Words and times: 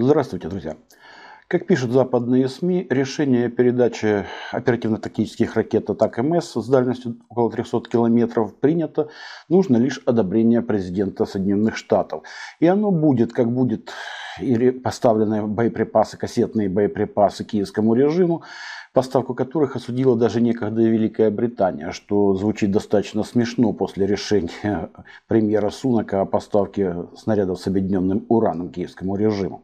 Здравствуйте, 0.00 0.46
друзья! 0.46 0.76
Как 1.48 1.66
пишут 1.66 1.90
западные 1.90 2.48
СМИ, 2.48 2.86
решение 2.88 3.46
о 3.46 3.50
передаче 3.50 4.26
оперативно-тактических 4.52 5.56
ракет 5.56 5.90
«Атак-МС» 5.90 6.52
с 6.52 6.68
дальностью 6.68 7.16
около 7.28 7.50
300 7.50 7.80
километров 7.90 8.54
принято. 8.54 9.08
Нужно 9.48 9.76
лишь 9.76 10.00
одобрение 10.06 10.62
президента 10.62 11.24
Соединенных 11.24 11.76
Штатов. 11.76 12.22
И 12.60 12.66
оно 12.68 12.92
будет, 12.92 13.32
как 13.32 13.50
будет 13.50 13.90
поставлены 14.84 15.48
боеприпасы, 15.48 16.16
кассетные 16.16 16.68
боеприпасы 16.68 17.42
киевскому 17.42 17.94
режиму, 17.94 18.44
поставку 18.92 19.34
которых 19.34 19.76
осудила 19.76 20.16
даже 20.16 20.40
некогда 20.40 20.82
Великая 20.82 21.30
Британия, 21.30 21.90
что 21.92 22.34
звучит 22.34 22.70
достаточно 22.70 23.22
смешно 23.22 23.72
после 23.72 24.06
решения 24.06 24.90
премьера 25.28 25.70
Сунака 25.70 26.20
о 26.20 26.26
поставке 26.26 27.06
снарядов 27.16 27.60
с 27.60 27.66
объединенным 27.66 28.24
ураном 28.28 28.70
киевскому 28.70 29.16
режиму. 29.16 29.62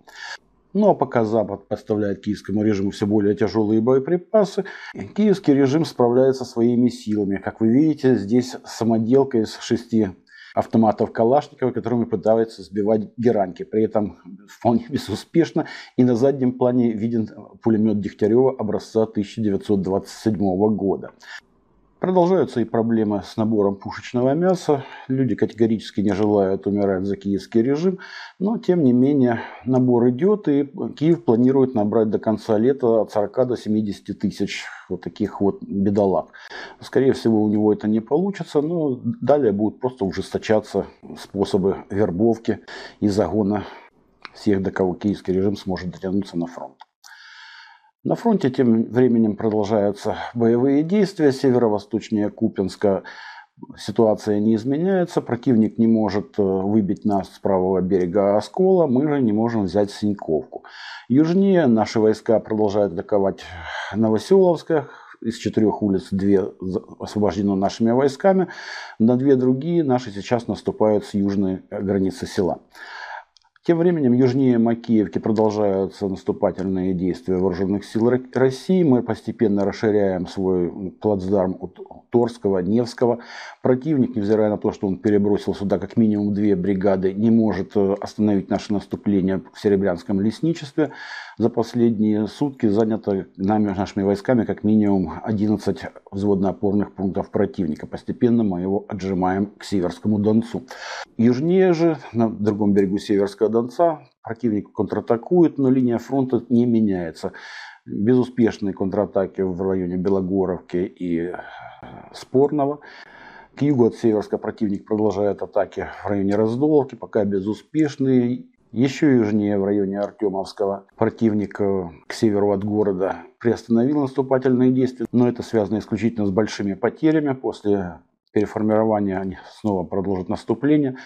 Ну 0.74 0.90
а 0.90 0.94
пока 0.94 1.24
Запад 1.24 1.68
поставляет 1.68 2.24
киевскому 2.24 2.64
режиму 2.64 2.90
все 2.90 3.06
более 3.06 3.36
тяжелые 3.36 3.80
боеприпасы, 3.80 4.64
киевский 5.14 5.54
режим 5.54 5.84
справляется 5.84 6.44
своими 6.44 6.88
силами. 6.88 7.36
Как 7.36 7.60
вы 7.60 7.68
видите, 7.68 8.16
здесь 8.16 8.56
самоделка 8.64 9.38
из 9.38 9.56
шести 9.60 10.08
автоматов 10.54 11.12
Калашникова, 11.12 11.72
которыми 11.72 12.04
пытаются 12.04 12.62
сбивать 12.62 13.08
геранки. 13.16 13.64
При 13.64 13.82
этом 13.82 14.18
вполне 14.48 14.86
безуспешно. 14.88 15.66
И 15.96 16.04
на 16.04 16.14
заднем 16.14 16.52
плане 16.52 16.92
виден 16.92 17.28
пулемет 17.62 18.00
Дегтярева 18.00 18.52
образца 18.52 19.02
1927 19.02 20.36
года. 20.76 21.10
Продолжаются 22.04 22.60
и 22.60 22.64
проблемы 22.64 23.22
с 23.24 23.38
набором 23.38 23.76
пушечного 23.76 24.34
мяса. 24.34 24.84
Люди 25.08 25.34
категорически 25.34 26.02
не 26.02 26.12
желают 26.12 26.66
умирать 26.66 27.06
за 27.06 27.16
киевский 27.16 27.62
режим. 27.62 27.98
Но, 28.38 28.58
тем 28.58 28.84
не 28.84 28.92
менее, 28.92 29.40
набор 29.64 30.10
идет, 30.10 30.46
и 30.46 30.70
Киев 30.98 31.24
планирует 31.24 31.74
набрать 31.74 32.10
до 32.10 32.18
конца 32.18 32.58
лета 32.58 33.00
от 33.00 33.12
40 33.12 33.48
до 33.48 33.56
70 33.56 34.18
тысяч 34.18 34.64
вот 34.90 35.00
таких 35.00 35.40
вот 35.40 35.62
бедолаг. 35.62 36.28
Скорее 36.78 37.14
всего, 37.14 37.42
у 37.42 37.48
него 37.48 37.72
это 37.72 37.88
не 37.88 38.00
получится, 38.00 38.60
но 38.60 39.00
далее 39.22 39.52
будут 39.52 39.80
просто 39.80 40.04
ужесточаться 40.04 40.84
способы 41.18 41.86
вербовки 41.88 42.60
и 43.00 43.08
загона 43.08 43.64
всех, 44.34 44.62
до 44.62 44.70
кого 44.70 44.92
киевский 44.92 45.32
режим 45.32 45.56
сможет 45.56 45.92
дотянуться 45.92 46.36
на 46.36 46.48
фронт. 46.48 46.83
На 48.04 48.16
фронте 48.16 48.50
тем 48.50 48.84
временем 48.90 49.34
продолжаются 49.34 50.16
боевые 50.34 50.82
действия. 50.82 51.32
Северо-восточнее 51.32 52.28
Купинска 52.28 53.02
ситуация 53.78 54.40
не 54.40 54.56
изменяется. 54.56 55.22
Противник 55.22 55.78
не 55.78 55.86
может 55.86 56.38
э, 56.38 56.42
выбить 56.42 57.06
нас 57.06 57.34
с 57.34 57.38
правого 57.38 57.80
берега 57.80 58.36
Оскола. 58.36 58.86
Мы 58.86 59.08
же 59.08 59.22
не 59.22 59.32
можем 59.32 59.62
взять 59.62 59.90
Синьковку. 59.90 60.64
Южнее 61.08 61.66
наши 61.66 61.98
войска 61.98 62.40
продолжают 62.40 62.92
атаковать 62.92 63.42
Новоселовское. 63.94 64.88
Из 65.22 65.38
четырех 65.38 65.80
улиц 65.80 66.08
две 66.10 66.44
освобождены 67.00 67.56
нашими 67.56 67.92
войсками. 67.92 68.48
На 68.98 69.16
две 69.16 69.34
другие 69.34 69.82
наши 69.82 70.10
сейчас 70.10 70.46
наступают 70.46 71.06
с 71.06 71.14
южной 71.14 71.62
границы 71.70 72.26
села. 72.26 72.60
Тем 73.66 73.78
временем 73.78 74.12
южнее 74.12 74.58
Макеевки 74.58 75.18
продолжаются 75.18 76.06
наступательные 76.06 76.92
действия 76.92 77.36
вооруженных 77.36 77.86
сил 77.86 78.12
России. 78.34 78.82
Мы 78.82 79.02
постепенно 79.02 79.64
расширяем 79.64 80.26
свой 80.26 80.90
плацдарм 80.90 81.56
от 81.58 81.80
Торского, 82.10 82.58
Невского. 82.58 83.20
Противник, 83.62 84.16
невзирая 84.16 84.50
на 84.50 84.58
то, 84.58 84.70
что 84.70 84.86
он 84.86 84.98
перебросил 84.98 85.54
сюда 85.54 85.78
как 85.78 85.96
минимум 85.96 86.34
две 86.34 86.56
бригады, 86.56 87.14
не 87.14 87.30
может 87.30 87.74
э, 87.74 87.96
остановить 88.02 88.50
наше 88.50 88.74
наступление 88.74 89.40
в 89.54 89.58
Серебрянском 89.58 90.20
лесничестве. 90.20 90.92
За 91.36 91.50
последние 91.50 92.28
сутки 92.28 92.68
занято 92.68 93.26
нами, 93.36 93.74
нашими 93.76 94.04
войсками 94.04 94.44
как 94.44 94.62
минимум 94.62 95.14
11 95.24 95.78
взводно-опорных 96.12 96.94
пунктов 96.94 97.30
противника. 97.30 97.88
Постепенно 97.88 98.44
мы 98.44 98.60
его 98.60 98.84
отжимаем 98.86 99.46
к 99.46 99.64
Северскому 99.64 100.20
Донцу. 100.20 100.62
Южнее 101.16 101.72
же, 101.72 101.98
на 102.12 102.30
другом 102.30 102.72
берегу 102.72 102.98
Северского 102.98 103.48
Донца, 103.48 104.08
противник 104.22 104.72
контратакует, 104.72 105.58
но 105.58 105.70
линия 105.70 105.98
фронта 105.98 106.44
не 106.50 106.66
меняется. 106.66 107.32
Безуспешные 107.84 108.72
контратаки 108.72 109.40
в 109.40 109.60
районе 109.60 109.96
Белогоровки 109.96 110.76
и 110.76 111.18
э, 111.18 111.34
Спорного. 112.12 112.78
К 113.56 113.62
югу 113.62 113.86
от 113.86 113.96
Северска 113.96 114.38
противник 114.38 114.86
продолжает 114.86 115.42
атаки 115.42 115.88
в 116.04 116.08
районе 116.08 116.36
Раздоловки, 116.36 116.94
пока 116.94 117.24
безуспешные. 117.24 118.46
Еще 118.74 119.18
южнее, 119.18 119.56
в 119.56 119.64
районе 119.64 120.00
Артемовского, 120.00 120.86
противник 120.96 121.60
э, 121.60 121.90
к 122.08 122.12
северу 122.12 122.50
от 122.50 122.64
города 122.64 123.18
приостановил 123.38 124.00
наступательные 124.00 124.72
действия, 124.72 125.06
но 125.12 125.28
это 125.28 125.44
связано 125.44 125.78
исключительно 125.78 126.26
с 126.26 126.32
большими 126.32 126.74
потерями. 126.74 127.34
После 127.34 128.00
переформирования 128.32 129.20
они 129.20 129.38
снова 129.60 129.84
продолжат 129.84 130.28
наступление. 130.28 130.96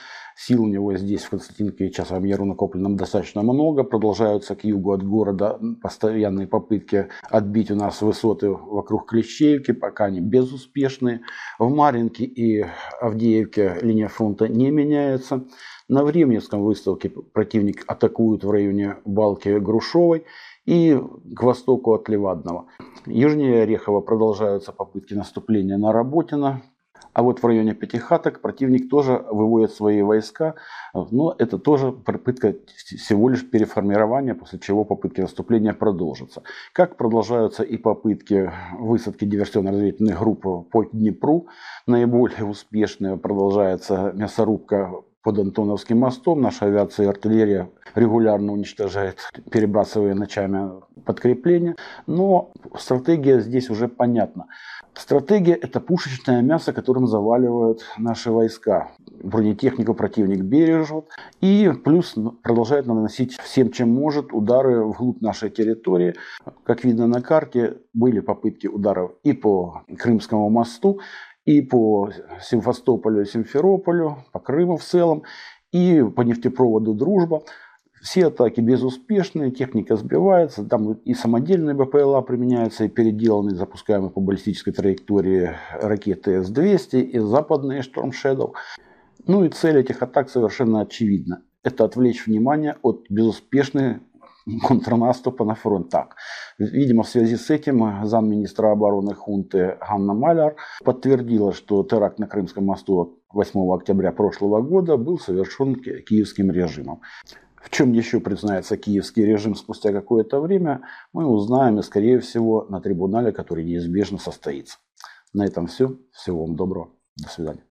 Сил 0.41 0.63
у 0.63 0.69
него 0.69 0.97
здесь, 0.97 1.25
в 1.25 1.31
Константинке 1.31 1.89
и 1.89 1.93
Часовом 1.93 2.23
Яру 2.23 2.45
накоплено 2.45 2.97
достаточно 2.97 3.43
много. 3.43 3.83
Продолжаются 3.83 4.55
к 4.55 4.63
югу 4.63 4.93
от 4.93 5.03
города 5.03 5.59
постоянные 5.83 6.47
попытки 6.47 7.09
отбить 7.29 7.73
у 7.73 7.75
нас 7.75 8.03
высоты 8.03 8.49
вокруг 8.49 9.11
Клещеевки, 9.11 9.73
пока 9.73 10.05
они 10.05 10.21
безуспешные. 10.21 11.23
В 11.59 11.69
Маринке 11.75 12.25
и 12.25 12.65
Авдеевке 13.01 13.79
линия 13.83 14.07
фронта 14.07 14.47
не 14.47 14.71
меняется. 14.71 15.45
На 15.89 16.05
Временевском 16.05 16.63
выставке 16.63 17.11
противник 17.11 17.83
атакует 17.89 18.45
в 18.45 18.51
районе 18.53 18.99
Балки 19.05 19.59
Грушовой 19.59 20.25
и 20.67 20.97
к 21.35 21.43
востоку 21.43 21.95
от 21.95 22.09
Левадного. 22.09 22.67
Южнее 23.07 23.63
Орехова 23.63 24.03
продолжаются 24.03 24.71
попытки 24.71 25.15
наступления 25.15 25.79
на 25.79 25.93
Работино. 25.93 26.63
А 27.13 27.23
вот 27.23 27.43
в 27.43 27.47
районе 27.47 27.75
Пятихаток 27.75 28.41
противник 28.41 28.89
тоже 28.89 29.25
выводит 29.31 29.73
свои 29.73 30.03
войска, 30.03 30.55
но 30.95 31.35
это 31.37 31.59
тоже 31.59 31.91
попытка 31.91 32.55
всего 32.67 33.29
лишь 33.29 33.49
переформирования, 33.49 34.35
после 34.35 34.61
чего 34.61 34.85
попытки 34.85 35.21
наступления 35.21 35.73
продолжатся. 35.73 36.43
Как 36.73 36.97
продолжаются 36.97 37.65
и 37.65 37.77
попытки 37.77 38.53
высадки 38.79 39.25
диверсионно-разведывательных 39.25 40.19
групп 40.19 40.71
по 40.71 40.85
Днепру, 40.85 41.49
наиболее 41.87 42.45
успешная 42.45 43.17
продолжается 43.17 44.13
мясорубка 44.15 44.93
под 45.29 45.39
Антоновским 45.41 45.99
мостом. 45.99 46.41
Наша 46.41 46.65
авиация 46.65 47.05
и 47.05 47.09
артиллерия 47.11 47.69
регулярно 47.95 48.51
уничтожает, 48.51 49.19
перебрасывая 49.51 50.15
ночами 50.15 50.81
подкрепления. 51.05 51.77
Но 52.07 52.51
стратегия 52.79 53.41
здесь 53.41 53.69
уже 53.69 53.89
понятна. 53.89 54.47
Стратегия– 54.95 55.53
это 55.63 55.81
пушечное 55.81 56.41
мясо, 56.41 56.73
которым 56.73 57.07
заваливают 57.07 57.83
наши 57.99 58.31
войска. 58.31 58.89
Бронетехнику 59.23 59.93
противник 59.93 60.41
бережет. 60.41 61.05
И 61.43 61.71
плюс 61.85 62.15
продолжает 62.43 62.87
наносить 62.87 63.39
всем, 63.39 63.71
чем 63.71 63.91
может, 63.91 64.33
удары 64.33 64.83
вглубь 64.83 65.21
нашей 65.21 65.51
территории. 65.51 66.15
Как 66.65 66.85
видно 66.85 67.07
на 67.07 67.21
карте, 67.21 67.77
были 67.93 68.21
попытки 68.21 68.67
ударов 68.67 69.13
и 69.25 69.35
по 69.35 69.83
Крымскому 69.99 70.49
мосту, 70.49 71.01
и 71.49 71.63
по 71.63 72.11
Симфостополю, 72.43 73.25
Симферополю, 73.25 74.19
по 74.33 74.39
Крыму 74.39 74.77
в 74.77 74.85
целом, 74.85 75.23
и 75.73 76.03
по 76.03 76.21
нефтепроводу 76.21 76.93
«Дружба». 76.93 77.43
Все 78.03 78.27
атаки 78.27 78.61
безуспешные, 78.61 79.51
техника 79.51 79.97
сбивается, 79.97 80.63
там 80.63 80.93
и 80.93 81.15
самодельные 81.15 81.75
БПЛА 81.75 82.21
применяются, 82.21 82.85
и 82.85 82.89
переделанные, 82.89 83.57
запускаемые 83.57 84.11
по 84.11 84.21
баллистической 84.21 84.75
траектории 84.75 85.53
ракеты 85.73 86.45
С-200, 86.45 87.01
и 87.01 87.19
западные 87.19 87.81
Storm 87.81 88.11
Shadow. 88.11 88.53
Ну 89.27 89.47
и 89.47 89.49
цель 89.49 89.79
этих 89.79 90.03
атак 90.03 90.29
совершенно 90.29 90.83
очевидна. 90.83 91.45
Это 91.65 91.85
отвлечь 91.85 92.27
внимание 92.27 92.77
от 92.83 93.07
безуспешной 93.09 94.01
контрнаступа 94.63 95.45
на 95.45 95.55
фронтах. 95.55 96.17
Видимо, 96.59 97.03
в 97.03 97.09
связи 97.09 97.37
с 97.37 97.51
этим 97.51 98.07
замминистра 98.07 98.73
обороны 98.73 99.15
хунты 99.15 99.79
Ганна 99.81 100.15
Маляр 100.15 100.57
подтвердила, 100.85 101.53
что 101.53 101.83
теракт 101.85 102.19
на 102.19 102.27
Крымском 102.27 102.65
мосту 102.65 103.21
8 103.33 103.73
октября 103.73 104.13
прошлого 104.13 104.63
года 104.63 104.97
был 104.97 105.19
совершен 105.19 105.75
киевским 105.75 106.51
режимом. 106.51 107.03
В 107.57 107.71
чем 107.71 107.93
еще 107.93 108.21
признается 108.21 108.77
киевский 108.77 109.25
режим 109.25 109.55
спустя 109.55 109.93
какое-то 109.93 110.41
время, 110.41 110.83
мы 111.13 111.27
узнаем 111.27 111.79
и, 111.79 111.83
скорее 111.83 112.21
всего, 112.21 112.65
на 112.69 112.81
трибунале, 112.81 113.33
который 113.33 113.65
неизбежно 113.65 114.19
состоится. 114.19 114.79
На 115.35 115.45
этом 115.45 115.67
все. 115.67 115.99
Всего 116.13 116.47
вам 116.47 116.57
доброго. 116.57 116.91
До 117.17 117.29
свидания. 117.29 117.65